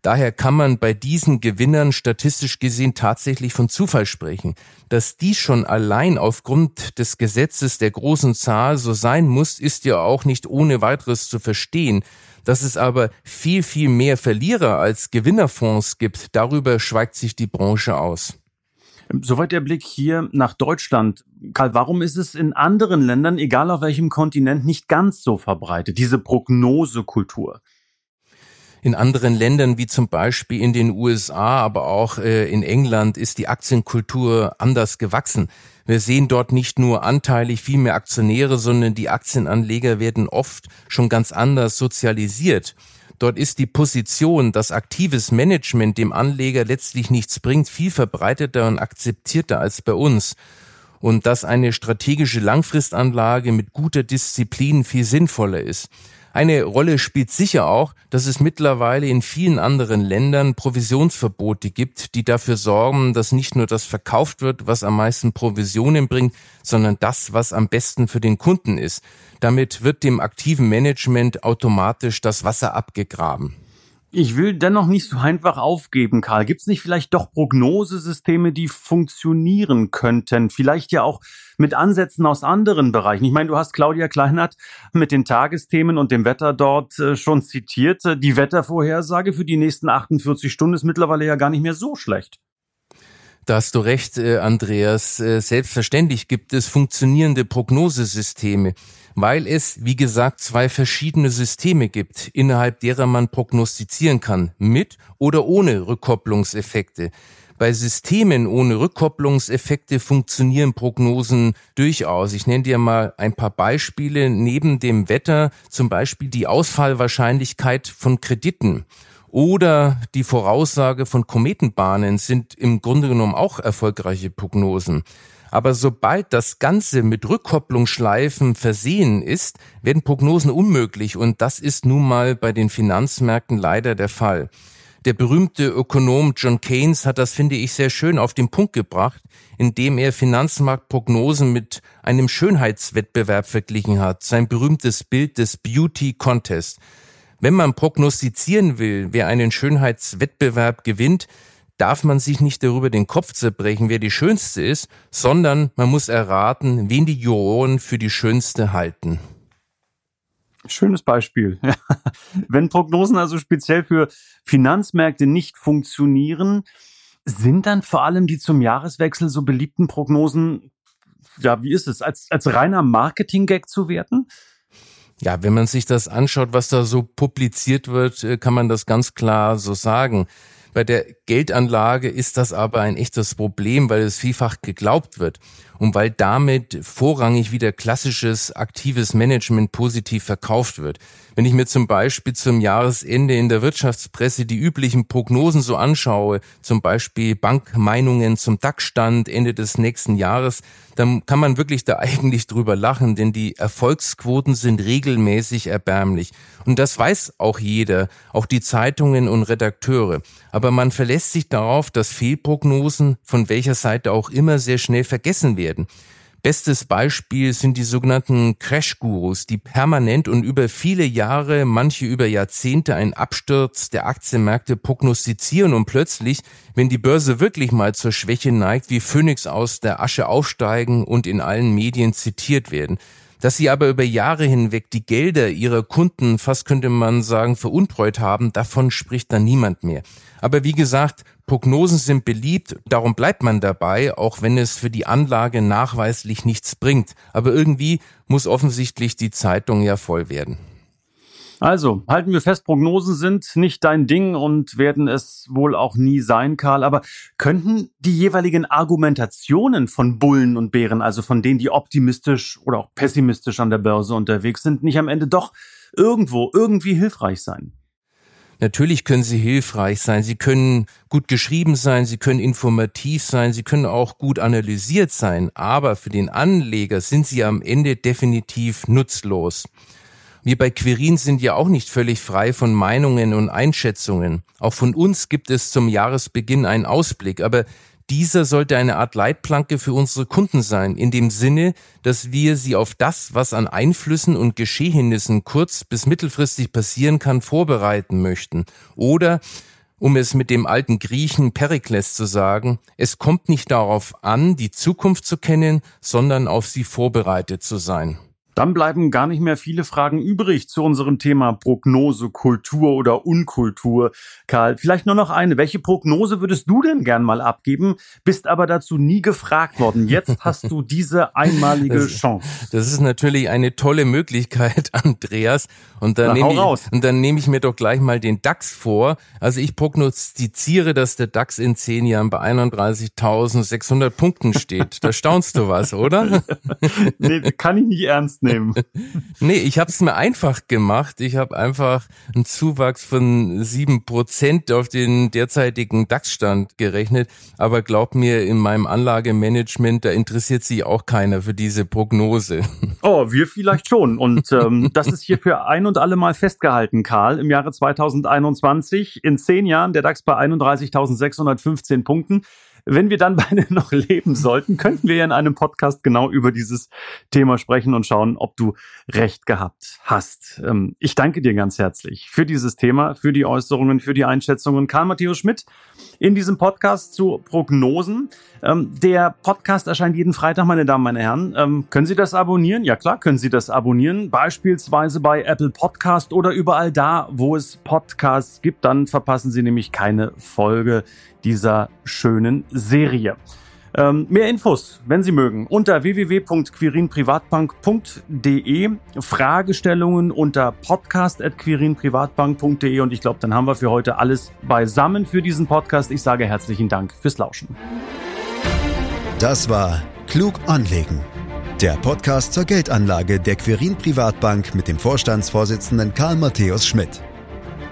Daher 0.06 0.32
kann 0.32 0.54
man 0.54 0.78
bei 0.78 0.94
diesen 0.94 1.42
Gewinnern 1.42 1.92
statistisch 1.92 2.60
gesehen 2.60 2.94
tatsächlich 2.94 3.54
von 3.54 3.70
Zufall 3.70 4.06
sprechen. 4.06 4.54
Dass 4.88 5.18
dies 5.18 5.40
schon 5.40 5.66
allein 5.66 6.20
aufgrund 6.20 7.00
des 7.00 7.18
Gesetzes 7.18 7.80
der 7.80 7.90
großen 7.90 8.36
Zahl 8.36 8.78
so 8.78 8.94
sein 8.94 9.28
muss, 9.28 9.58
ist 9.60 9.84
ja 9.84 9.98
auch 9.98 10.24
nicht 10.24 10.46
ohne 10.46 10.84
weiteres 10.84 11.28
zu 11.28 11.40
verstehen. 11.40 12.04
Dass 12.44 12.62
es 12.62 12.78
aber 12.78 13.10
viel, 13.24 13.64
viel 13.64 13.90
mehr 13.90 14.16
Verlierer 14.16 14.78
als 14.78 15.10
Gewinnerfonds 15.10 15.98
gibt, 15.98 16.36
darüber 16.36 16.80
schweigt 16.80 17.16
sich 17.16 17.36
die 17.36 17.48
Branche 17.48 17.98
aus. 17.98 18.38
Soweit 19.24 19.52
der 19.52 19.62
Blick 19.62 19.82
hier 19.84 20.30
nach 20.34 20.54
Deutschland. 20.54 21.26
Karl, 21.56 21.74
warum 21.74 22.04
ist 22.04 22.16
es 22.16 22.36
in 22.36 22.54
anderen 22.54 23.02
Ländern, 23.02 23.40
egal 23.40 23.72
auf 23.72 23.82
welchem 23.82 24.10
Kontinent, 24.10 24.66
nicht 24.66 24.88
ganz 24.88 25.24
so 25.24 25.40
verbreitet, 25.40 25.98
diese 25.98 26.20
Prognosekultur? 26.20 27.62
In 28.86 28.94
anderen 28.94 29.34
Ländern 29.34 29.80
wie 29.80 29.88
zum 29.88 30.10
Beispiel 30.10 30.62
in 30.62 30.72
den 30.72 30.92
USA, 30.92 31.58
aber 31.58 31.88
auch 31.88 32.20
äh, 32.20 32.48
in 32.48 32.62
England 32.62 33.18
ist 33.18 33.40
die 33.40 33.48
Aktienkultur 33.48 34.58
anders 34.60 35.00
gewachsen. 35.00 35.48
Wir 35.88 36.00
sehen 36.00 36.28
dort 36.28 36.52
nicht 36.52 36.78
nur 36.78 37.02
anteilig 37.02 37.64
viel 37.64 37.80
mehr 37.80 37.96
Aktionäre, 37.96 38.60
sondern 38.60 38.94
die 38.94 39.10
Aktienanleger 39.10 40.00
werden 40.00 40.30
oft 40.30 40.68
schon 40.88 41.10
ganz 41.10 41.32
anders 41.32 41.80
sozialisiert. 41.80 42.76
Dort 43.18 43.40
ist 43.40 43.58
die 43.58 43.66
Position, 43.66 44.52
dass 44.52 44.70
aktives 44.70 45.32
Management 45.32 45.98
dem 45.98 46.14
Anleger 46.14 46.64
letztlich 46.64 47.10
nichts 47.10 47.40
bringt, 47.40 47.68
viel 47.68 47.90
verbreiteter 47.90 48.68
und 48.68 48.78
akzeptierter 48.78 49.60
als 49.60 49.82
bei 49.82 49.94
uns. 49.94 50.36
Und 51.00 51.26
dass 51.26 51.44
eine 51.44 51.74
strategische 51.74 52.40
Langfristanlage 52.40 53.52
mit 53.52 53.74
guter 53.74 54.04
Disziplin 54.04 54.84
viel 54.84 55.06
sinnvoller 55.06 55.62
ist. 55.62 55.90
Eine 56.36 56.64
Rolle 56.64 57.00
spielt 57.00 57.32
sicher 57.32 57.66
auch, 57.66 57.94
dass 58.10 58.26
es 58.26 58.42
mittlerweile 58.42 59.08
in 59.08 59.22
vielen 59.22 59.58
anderen 59.58 60.02
Ländern 60.02 60.54
Provisionsverbote 60.54 61.72
gibt, 61.72 62.14
die 62.14 62.26
dafür 62.26 62.58
sorgen, 62.58 63.14
dass 63.14 63.32
nicht 63.32 63.56
nur 63.56 63.68
das 63.68 63.86
verkauft 63.86 64.42
wird, 64.42 64.68
was 64.68 64.84
am 64.84 64.98
meisten 64.98 65.32
Provisionen 65.32 66.10
bringt, 66.10 66.36
sondern 66.62 66.98
das, 67.00 67.32
was 67.32 67.54
am 67.54 67.70
besten 67.70 68.10
für 68.10 68.20
den 68.20 68.38
Kunden 68.38 68.78
ist. 68.78 69.02
Damit 69.40 69.82
wird 69.82 70.04
dem 70.04 70.20
aktiven 70.20 70.68
Management 70.68 71.46
automatisch 71.46 72.20
das 72.20 72.44
Wasser 72.44 72.76
abgegraben. 72.76 73.56
Ich 74.18 74.38
will 74.38 74.54
dennoch 74.54 74.88
nicht 74.88 75.10
so 75.10 75.18
einfach 75.18 75.58
aufgeben, 75.58 76.22
Karl. 76.22 76.46
Gibt 76.46 76.62
es 76.62 76.68
nicht 76.68 76.82
vielleicht 76.82 77.14
doch 77.14 77.30
Prognosesysteme, 77.32 78.54
die 78.54 78.70
funktionieren 78.70 79.92
könnten? 79.92 80.50
Vielleicht 80.50 80.94
ja 80.94 81.04
auch 81.04 81.20
mit 81.58 81.74
Ansätzen 81.74 82.26
aus 82.26 82.42
anderen 82.42 82.94
Bereichen. 82.94 83.26
Ich 83.26 83.34
meine, 83.34 83.50
du 83.50 83.58
hast 83.58 83.74
Claudia 83.74 84.08
Kleinert 84.08 84.56
mit 84.94 85.12
den 85.12 85.26
Tagesthemen 85.26 85.98
und 85.98 86.14
dem 86.14 86.24
Wetter 86.24 86.54
dort 86.54 86.98
äh, 86.98 87.18
schon 87.18 87.42
zitiert. 87.42 88.04
Die 88.06 88.38
Wettervorhersage 88.38 89.34
für 89.34 89.44
die 89.44 89.58
nächsten 89.58 89.90
48 89.90 90.50
Stunden 90.50 90.76
ist 90.76 90.86
mittlerweile 90.86 91.26
ja 91.26 91.36
gar 91.36 91.50
nicht 91.50 91.62
mehr 91.62 91.74
so 91.74 91.98
schlecht. 91.98 92.40
Da 93.46 93.56
hast 93.56 93.76
du 93.76 93.80
recht, 93.80 94.18
äh, 94.18 94.38
Andreas. 94.38 95.20
Äh, 95.20 95.42
selbstverständlich 95.42 96.30
gibt 96.30 96.54
es 96.54 96.68
funktionierende 96.68 97.44
Prognosesysteme 97.44 98.76
weil 99.16 99.48
es, 99.48 99.84
wie 99.84 99.96
gesagt, 99.96 100.42
zwei 100.42 100.70
verschiedene 100.70 101.30
Systeme 101.30 101.90
gibt, 101.90 102.30
innerhalb 102.34 102.82
derer 102.82 103.08
man 103.08 103.30
prognostizieren 103.30 104.20
kann, 104.20 104.52
mit 104.58 104.98
oder 105.18 105.46
ohne 105.46 105.88
Rückkopplungseffekte. 105.88 107.12
Bei 107.58 107.72
Systemen 107.72 108.48
ohne 108.48 108.82
Rückkopplungseffekte 108.82 110.02
funktionieren 110.02 110.74
Prognosen 110.74 111.54
durchaus. 111.76 112.34
Ich 112.34 112.48
nenne 112.48 112.64
dir 112.64 112.78
mal 112.78 113.14
ein 113.18 113.32
paar 113.32 113.50
Beispiele. 113.50 114.30
Neben 114.30 114.80
dem 114.80 115.08
Wetter 115.08 115.52
zum 115.70 115.88
Beispiel 115.88 116.28
die 116.28 116.48
Ausfallwahrscheinlichkeit 116.48 117.88
von 117.88 118.20
Krediten 118.20 118.84
oder 119.36 120.02
die 120.16 120.24
Voraussage 120.24 121.06
von 121.06 121.28
Kometenbahnen 121.28 122.18
sind 122.18 122.56
im 122.56 122.82
Grunde 122.82 123.08
genommen 123.08 123.36
auch 123.36 123.60
erfolgreiche 123.60 124.30
Prognosen. 124.30 125.04
Aber 125.56 125.74
sobald 125.74 126.34
das 126.34 126.60
Ganze 126.60 127.02
mit 127.02 127.30
Rückkopplungsschleifen 127.30 128.56
versehen 128.56 129.22
ist, 129.22 129.58
werden 129.82 130.02
Prognosen 130.02 130.52
unmöglich 130.52 131.16
und 131.16 131.42
das 131.42 131.60
ist 131.60 131.86
nun 131.86 132.06
mal 132.06 132.36
bei 132.36 132.52
den 132.52 132.70
Finanzmärkten 132.70 133.58
leider 133.58 133.96
der 133.96 134.10
Fall. 134.10 134.50
Der 135.06 135.14
berühmte 135.14 135.68
Ökonom 135.68 136.34
John 136.36 136.60
Keynes 136.60 137.06
hat 137.06 137.20
das, 137.20 137.32
finde 137.32 137.56
ich, 137.56 137.72
sehr 137.72 137.90
schön 137.90 138.20
auf 138.20 138.34
den 138.34 138.50
Punkt 138.50 138.74
gebracht, 138.74 139.24
indem 139.58 139.98
er 139.98 140.12
Finanzmarktprognosen 140.12 141.54
mit 141.54 141.82
einem 142.04 142.28
Schönheitswettbewerb 142.28 143.48
verglichen 143.48 144.02
hat. 144.02 144.24
Sein 144.24 144.50
berühmtes 144.50 145.06
Bild 145.06 145.38
des 145.38 145.56
Beauty 145.56 146.16
Contest. 146.16 146.80
Wenn 147.40 147.54
man 147.54 147.76
prognostizieren 147.76 148.78
will, 148.78 149.08
wer 149.12 149.28
einen 149.28 149.52
Schönheitswettbewerb 149.52 150.84
gewinnt, 150.84 151.28
darf 151.78 152.04
man 152.04 152.20
sich 152.20 152.42
nicht 152.42 152.64
darüber 152.64 152.90
den 152.90 153.08
Kopf 153.08 153.34
zerbrechen, 153.34 153.90
wer 153.90 154.00
die 154.00 154.12
Schönste 154.12 154.64
ist, 154.64 154.88
sondern 155.12 155.72
man 155.76 155.90
muss 155.90 156.10
erraten, 156.10 156.90
wen 156.90 157.06
die 157.06 157.20
Juroren 157.20 157.80
für 157.80 157.98
die 157.98 158.10
Schönste 158.10 158.74
halten. 158.74 159.20
Schönes 160.68 161.04
Beispiel. 161.04 161.60
Wenn 162.48 162.70
Prognosen 162.70 163.18
also 163.18 163.38
speziell 163.38 163.84
für 163.84 164.08
Finanzmärkte 164.44 165.28
nicht 165.28 165.58
funktionieren, 165.58 166.64
sind 167.26 167.66
dann 167.66 167.82
vor 167.82 168.04
allem 168.04 168.28
die 168.28 168.40
zum 168.40 168.62
Jahreswechsel 168.62 169.30
so 169.30 169.44
beliebten 169.44 169.88
Prognosen, 169.88 170.72
ja, 171.38 171.62
wie 171.62 171.74
ist 171.74 171.88
es, 171.88 172.02
als, 172.02 172.28
als 172.32 172.52
reiner 172.54 172.82
Marketing-Gag 172.82 173.68
zu 173.68 173.90
werten? 173.90 174.28
Ja, 175.22 175.42
wenn 175.44 175.54
man 175.54 175.68
sich 175.68 175.86
das 175.86 176.08
anschaut, 176.08 176.50
was 176.52 176.68
da 176.68 176.84
so 176.84 177.04
publiziert 177.04 177.88
wird, 177.88 178.24
äh, 178.24 178.38
kann 178.38 178.54
man 178.54 178.70
das 178.70 178.86
ganz 178.86 179.14
klar 179.14 179.58
so 179.58 179.74
sagen. 179.74 180.28
Bei 180.76 180.84
der 180.84 181.06
Geldanlage 181.26 182.10
ist 182.10 182.36
das 182.36 182.52
aber 182.52 182.82
ein 182.82 182.98
echtes 182.98 183.34
Problem, 183.34 183.90
weil 183.90 184.02
es 184.02 184.20
vielfach 184.20 184.58
geglaubt 184.62 185.20
wird 185.20 185.40
und 185.80 185.96
weil 185.96 186.10
damit 186.10 186.80
vorrangig 186.82 187.52
wieder 187.52 187.72
klassisches 187.72 188.52
aktives 188.52 189.14
Management 189.14 189.72
positiv 189.72 190.24
verkauft 190.24 190.80
wird. 190.80 191.00
Wenn 191.36 191.46
ich 191.46 191.52
mir 191.52 191.66
zum 191.66 191.86
Beispiel 191.86 192.32
zum 192.32 192.62
Jahresende 192.62 193.36
in 193.36 193.50
der 193.50 193.62
Wirtschaftspresse 193.62 194.46
die 194.46 194.58
üblichen 194.58 195.10
Prognosen 195.10 195.62
so 195.62 195.76
anschaue, 195.76 196.40
zum 196.62 196.82
Beispiel 196.82 197.36
Bankmeinungen 197.36 198.38
zum 198.38 198.58
DAX-Stand 198.58 199.28
Ende 199.28 199.54
des 199.54 199.78
nächsten 199.78 200.16
Jahres, 200.16 200.62
dann 200.96 201.26
kann 201.26 201.40
man 201.40 201.58
wirklich 201.58 201.84
da 201.84 201.96
eigentlich 202.00 202.48
drüber 202.48 202.78
lachen, 202.78 203.16
denn 203.16 203.34
die 203.34 203.58
Erfolgsquoten 203.58 204.56
sind 204.56 204.82
regelmäßig 204.82 205.68
erbärmlich. 205.68 206.32
Und 206.66 206.80
das 206.80 206.98
weiß 206.98 207.34
auch 207.38 207.60
jeder, 207.60 208.08
auch 208.32 208.46
die 208.46 208.62
Zeitungen 208.62 209.28
und 209.28 209.44
Redakteure. 209.44 210.22
Aber 210.52 210.72
man 210.72 210.92
verlässt 210.92 211.34
sich 211.34 211.50
darauf, 211.50 211.92
dass 211.92 212.14
Fehlprognosen 212.14 213.18
von 213.24 213.50
welcher 213.50 213.76
Seite 213.76 214.14
auch 214.14 214.30
immer 214.30 214.58
sehr 214.58 214.78
schnell 214.78 215.04
vergessen 215.04 215.58
werden. 215.58 215.65
Bestes 216.46 216.86
Beispiel 216.86 217.54
sind 217.54 217.76
die 217.76 217.84
sogenannten 217.84 218.60
Crash-Gurus, 218.60 219.48
die 219.48 219.58
permanent 219.58 220.28
und 220.28 220.44
über 220.44 220.70
viele 220.70 221.04
Jahre, 221.04 221.66
manche 221.66 222.06
über 222.06 222.28
Jahrzehnte 222.28 222.94
einen 222.94 223.14
Absturz 223.14 223.90
der 223.90 224.06
Aktienmärkte 224.06 224.78
prognostizieren 224.78 225.74
und 225.74 225.86
plötzlich, 225.86 226.42
wenn 226.76 226.88
die 226.88 227.00
Börse 227.00 227.40
wirklich 227.40 227.72
mal 227.72 227.96
zur 227.96 228.12
Schwäche 228.12 228.52
neigt, 228.52 228.92
wie 228.92 229.00
Phönix 229.00 229.48
aus 229.48 229.80
der 229.80 230.04
Asche 230.04 230.28
aufsteigen 230.28 231.04
und 231.04 231.26
in 231.26 231.42
allen 231.42 231.74
Medien 231.74 232.14
zitiert 232.14 232.70
werden. 232.70 233.00
Dass 233.42 233.58
sie 233.58 233.72
aber 233.72 233.90
über 233.90 234.04
Jahre 234.04 234.46
hinweg 234.46 234.92
die 234.92 235.04
Gelder 235.04 235.50
ihrer 235.50 235.82
Kunden, 235.82 236.38
fast 236.38 236.66
könnte 236.66 236.90
man 236.90 237.24
sagen, 237.24 237.56
veruntreut 237.56 238.20
haben, 238.20 238.54
davon 238.54 238.92
spricht 238.92 239.34
dann 239.34 239.44
niemand 239.44 239.84
mehr. 239.84 240.04
Aber 240.42 240.64
wie 240.64 240.74
gesagt, 240.74 241.24
Prognosen 241.48 242.00
sind 242.00 242.26
beliebt, 242.26 242.76
darum 242.86 243.14
bleibt 243.14 243.44
man 243.44 243.62
dabei, 243.62 244.18
auch 244.18 244.42
wenn 244.42 244.58
es 244.58 244.78
für 244.78 244.90
die 244.90 245.06
Anlage 245.06 245.62
nachweislich 245.62 246.44
nichts 246.44 246.76
bringt. 246.76 247.14
Aber 247.34 247.54
irgendwie 247.54 248.00
muss 248.28 248.48
offensichtlich 248.48 249.16
die 249.16 249.30
Zeitung 249.30 249.84
ja 249.84 249.96
voll 249.96 250.30
werden. 250.30 250.58
Also, 251.60 252.04
halten 252.08 252.32
wir 252.32 252.42
fest, 252.42 252.66
Prognosen 252.66 253.16
sind 253.16 253.56
nicht 253.56 253.84
dein 253.84 254.08
Ding 254.08 254.36
und 254.36 254.78
werden 254.78 255.08
es 255.08 255.48
wohl 255.50 255.76
auch 255.76 255.96
nie 255.96 256.20
sein, 256.20 256.58
Karl. 256.58 256.84
Aber 256.84 257.02
könnten 257.38 257.92
die 258.00 258.18
jeweiligen 258.18 258.66
Argumentationen 258.66 259.88
von 259.88 260.20
Bullen 260.20 260.58
und 260.58 260.72
Bären, 260.72 261.02
also 261.02 261.22
von 261.22 261.42
denen, 261.42 261.60
die 261.60 261.70
optimistisch 261.70 262.60
oder 262.66 262.80
auch 262.80 262.94
pessimistisch 262.94 263.60
an 263.60 263.70
der 263.70 263.78
Börse 263.78 264.16
unterwegs 264.16 264.64
sind, 264.64 264.84
nicht 264.84 264.98
am 264.98 265.08
Ende 265.08 265.28
doch 265.28 265.54
irgendwo 265.96 266.52
irgendwie 266.54 266.94
hilfreich 266.94 267.42
sein? 267.42 267.74
Natürlich 268.60 269.04
können 269.04 269.24
sie 269.24 269.38
hilfreich 269.38 270.02
sein, 270.02 270.24
sie 270.24 270.36
können 270.36 270.86
gut 271.10 271.28
geschrieben 271.28 271.76
sein, 271.76 272.06
sie 272.06 272.18
können 272.18 272.40
informativ 272.40 273.24
sein, 273.24 273.52
sie 273.52 273.64
können 273.64 273.86
auch 273.86 274.18
gut 274.18 274.40
analysiert 274.40 275.12
sein, 275.12 275.52
aber 275.56 275.96
für 275.96 276.10
den 276.10 276.30
Anleger 276.30 277.02
sind 277.02 277.28
sie 277.28 277.44
am 277.44 277.62
Ende 277.62 277.98
definitiv 277.98 278.88
nutzlos. 278.88 279.66
Wir 280.44 280.58
bei 280.58 280.70
Quirin 280.70 281.18
sind 281.18 281.42
ja 281.42 281.56
auch 281.56 281.68
nicht 281.68 281.90
völlig 281.90 282.22
frei 282.22 282.54
von 282.54 282.74
Meinungen 282.74 283.34
und 283.34 283.50
Einschätzungen. 283.50 284.44
Auch 284.60 284.74
von 284.74 284.94
uns 284.94 285.28
gibt 285.28 285.50
es 285.50 285.72
zum 285.72 285.90
Jahresbeginn 285.90 286.68
einen 286.68 286.86
Ausblick, 286.86 287.42
aber 287.42 287.66
dieser 288.10 288.46
sollte 288.46 288.78
eine 288.78 288.98
Art 288.98 289.16
Leitplanke 289.16 289.80
für 289.80 289.94
unsere 289.94 290.26
Kunden 290.26 290.62
sein, 290.62 290.96
in 290.96 291.10
dem 291.10 291.32
Sinne, 291.32 291.74
dass 292.04 292.32
wir 292.32 292.56
sie 292.56 292.76
auf 292.76 292.94
das, 292.94 293.34
was 293.34 293.54
an 293.54 293.68
Einflüssen 293.68 294.36
und 294.36 294.56
Geschehnissen 294.56 295.44
kurz- 295.44 295.84
bis 295.84 296.06
mittelfristig 296.06 296.72
passieren 296.72 297.18
kann, 297.18 297.42
vorbereiten 297.42 298.22
möchten. 298.22 298.66
Oder, 298.96 299.40
um 299.98 300.18
es 300.18 300.36
mit 300.36 300.50
dem 300.50 300.68
alten 300.68 301.00
Griechen 301.00 301.52
Perikles 301.52 302.14
zu 302.14 302.26
sagen, 302.26 302.80
es 302.98 303.18
kommt 303.18 303.50
nicht 303.50 303.72
darauf 303.72 304.14
an, 304.24 304.56
die 304.56 304.70
Zukunft 304.70 305.26
zu 305.26 305.38
kennen, 305.38 305.82
sondern 306.00 306.48
auf 306.48 306.68
sie 306.68 306.84
vorbereitet 306.84 307.64
zu 307.64 307.78
sein. 307.78 308.20
Dann 308.56 308.74
bleiben 308.74 309.12
gar 309.12 309.28
nicht 309.28 309.42
mehr 309.42 309.58
viele 309.58 309.84
Fragen 309.84 310.22
übrig 310.22 310.70
zu 310.70 310.82
unserem 310.82 311.20
Thema 311.20 311.52
Prognose, 311.52 312.30
Kultur 312.30 312.94
oder 312.94 313.26
Unkultur. 313.26 314.12
Karl, 314.48 314.78
vielleicht 314.78 315.06
nur 315.06 315.14
noch 315.14 315.30
eine. 315.30 315.58
Welche 315.58 315.80
Prognose 315.80 316.40
würdest 316.40 316.70
du 316.70 316.82
denn 316.82 317.04
gern 317.04 317.22
mal 317.22 317.42
abgeben? 317.42 317.96
Bist 318.24 318.48
aber 318.48 318.66
dazu 318.66 318.98
nie 318.98 319.22
gefragt 319.22 319.80
worden. 319.82 320.08
Jetzt 320.08 320.38
hast 320.40 320.72
du 320.72 320.82
diese 320.82 321.36
einmalige 321.36 321.96
das, 321.96 322.12
Chance. 322.12 322.48
Das 322.72 322.88
ist 322.88 323.02
natürlich 323.02 323.50
eine 323.50 323.76
tolle 323.76 324.06
Möglichkeit, 324.06 324.90
Andreas. 324.94 325.68
Und 326.00 326.18
dann, 326.18 326.34
nehme 326.34 326.54
ich, 326.54 326.92
und 326.92 327.04
dann 327.04 327.20
nehme 327.20 327.40
ich 327.40 327.48
mir 327.48 327.60
doch 327.60 327.76
gleich 327.76 328.00
mal 328.00 328.22
den 328.22 328.42
DAX 328.42 328.74
vor. 328.74 329.18
Also 329.42 329.60
ich 329.60 329.76
prognostiziere, 329.76 330.94
dass 330.94 331.18
der 331.18 331.28
DAX 331.28 331.60
in 331.60 331.76
zehn 331.76 332.06
Jahren 332.06 332.30
bei 332.30 332.40
31.600 332.40 334.12
Punkten 334.12 334.54
steht. 334.54 335.04
Da 335.04 335.12
staunst 335.12 335.58
du 335.58 335.68
was, 335.68 335.94
oder? 335.94 336.42
nee, 337.18 337.42
kann 337.52 337.78
ich 337.78 337.86
nicht 337.86 338.04
ernst 338.04 338.45
nehmen. 338.46 338.74
nee, 339.40 339.58
ich 339.58 339.78
habe 339.78 339.90
es 339.90 340.02
mir 340.02 340.16
einfach 340.16 340.62
gemacht. 340.68 341.20
Ich 341.20 341.36
habe 341.36 341.58
einfach 341.58 342.06
einen 342.34 342.46
Zuwachs 342.46 343.04
von 343.04 343.64
sieben 343.64 344.06
Prozent 344.06 344.72
auf 344.72 344.88
den 344.88 345.32
derzeitigen 345.32 346.08
DAX-Stand 346.08 346.78
gerechnet. 346.78 347.30
Aber 347.58 347.82
glaub 347.82 348.16
mir, 348.16 348.44
in 348.44 348.58
meinem 348.58 348.88
Anlagemanagement, 348.88 350.06
da 350.06 350.12
interessiert 350.12 350.64
sich 350.64 350.86
auch 350.86 351.06
keiner 351.06 351.42
für 351.42 351.54
diese 351.54 351.86
Prognose. 351.86 352.62
Oh, 353.02 353.32
wir 353.32 353.46
vielleicht 353.46 353.88
schon. 353.88 354.18
Und 354.18 354.52
ähm, 354.52 354.90
das 354.94 355.06
ist 355.06 355.22
hier 355.22 355.38
für 355.38 355.66
ein 355.66 355.86
und 355.86 356.00
alle 356.00 356.16
Mal 356.16 356.34
festgehalten, 356.34 357.04
Karl. 357.04 357.40
Im 357.40 357.52
Jahre 357.52 357.72
2021, 357.72 359.24
in 359.24 359.38
zehn 359.38 359.68
Jahren, 359.68 359.94
der 359.94 360.02
DAX 360.02 360.24
bei 360.24 360.36
31.615 360.36 362.04
Punkten. 362.04 362.42
Wenn 362.86 363.10
wir 363.10 363.18
dann 363.18 363.36
beide 363.36 363.66
noch 363.74 363.92
leben 363.92 364.36
sollten, 364.36 364.78
könnten 364.78 365.08
wir 365.08 365.24
in 365.24 365.32
einem 365.32 365.56
Podcast 365.56 366.04
genau 366.04 366.30
über 366.30 366.52
dieses 366.52 366.90
Thema 367.32 367.58
sprechen 367.58 367.96
und 367.96 368.06
schauen, 368.06 368.38
ob 368.38 368.56
du 368.56 368.74
recht 369.12 369.48
gehabt 369.48 370.00
hast. 370.04 370.62
Ähm, 370.64 370.96
ich 371.00 371.16
danke 371.16 371.42
dir 371.42 371.56
ganz 371.56 371.80
herzlich 371.80 372.30
für 372.30 372.46
dieses 372.46 372.76
Thema, 372.76 373.16
für 373.16 373.34
die 373.34 373.46
Äußerungen, 373.46 374.00
für 374.00 374.14
die 374.14 374.24
Einschätzungen. 374.24 374.86
Karl 374.86 375.06
Matthäus 375.06 375.40
Schmidt 375.40 375.66
in 376.20 376.36
diesem 376.36 376.60
Podcast 376.60 377.16
zu 377.16 377.42
Prognosen. 377.44 378.30
Ähm, 378.62 378.92
der 379.02 379.36
Podcast 379.42 379.88
erscheint 379.88 380.16
jeden 380.16 380.34
Freitag, 380.34 380.66
meine 380.66 380.86
Damen, 380.86 381.04
meine 381.04 381.22
Herren. 381.22 381.56
Ähm, 381.58 381.86
können 381.90 382.06
Sie 382.06 382.16
das 382.16 382.36
abonnieren? 382.36 382.84
Ja 382.84 382.96
klar, 382.96 383.20
können 383.20 383.40
Sie 383.40 383.50
das 383.50 383.72
abonnieren. 383.72 384.30
Beispielsweise 384.30 385.20
bei 385.20 385.44
Apple 385.44 385.72
Podcast 385.72 386.34
oder 386.34 386.52
überall 386.52 386.92
da, 386.92 387.30
wo 387.32 387.56
es 387.56 387.78
Podcasts 387.78 388.62
gibt. 388.62 388.86
Dann 388.86 389.08
verpassen 389.08 389.50
Sie 389.50 389.64
nämlich 389.64 389.92
keine 389.92 390.34
Folge 390.38 391.04
dieser 391.46 391.90
schönen 392.04 392.66
Serie. 392.70 393.38
Ähm, 393.98 394.28
mehr 394.30 394.50
Infos, 394.50 395.00
wenn 395.06 395.24
Sie 395.24 395.32
mögen, 395.32 395.68
unter 395.68 396.04
www.quirinprivatbank.de, 396.04 398.90
Fragestellungen 399.20 400.32
unter 400.32 400.74
podcast.quirinprivatbank.de 400.74 403.00
und 403.00 403.14
ich 403.14 403.22
glaube, 403.22 403.40
dann 403.40 403.54
haben 403.54 403.68
wir 403.68 403.76
für 403.76 403.90
heute 403.90 404.18
alles 404.18 404.52
beisammen 404.64 405.26
für 405.26 405.42
diesen 405.42 405.68
Podcast. 405.68 406.12
Ich 406.12 406.22
sage 406.22 406.46
herzlichen 406.46 406.90
Dank 406.90 407.14
fürs 407.14 407.38
Lauschen. 407.38 407.74
Das 409.40 409.70
war 409.70 410.04
Klug 410.28 410.56
anlegen. 410.68 411.22
Der 411.82 411.96
Podcast 411.98 412.54
zur 412.54 412.64
Geldanlage 412.66 413.40
der 413.40 413.56
Quirin 413.56 413.96
Privatbank 413.96 414.76
mit 414.76 414.90
dem 414.90 415.00
Vorstandsvorsitzenden 415.00 416.14
Karl 416.14 416.36
Matthäus 416.36 416.86
Schmidt. 416.86 417.22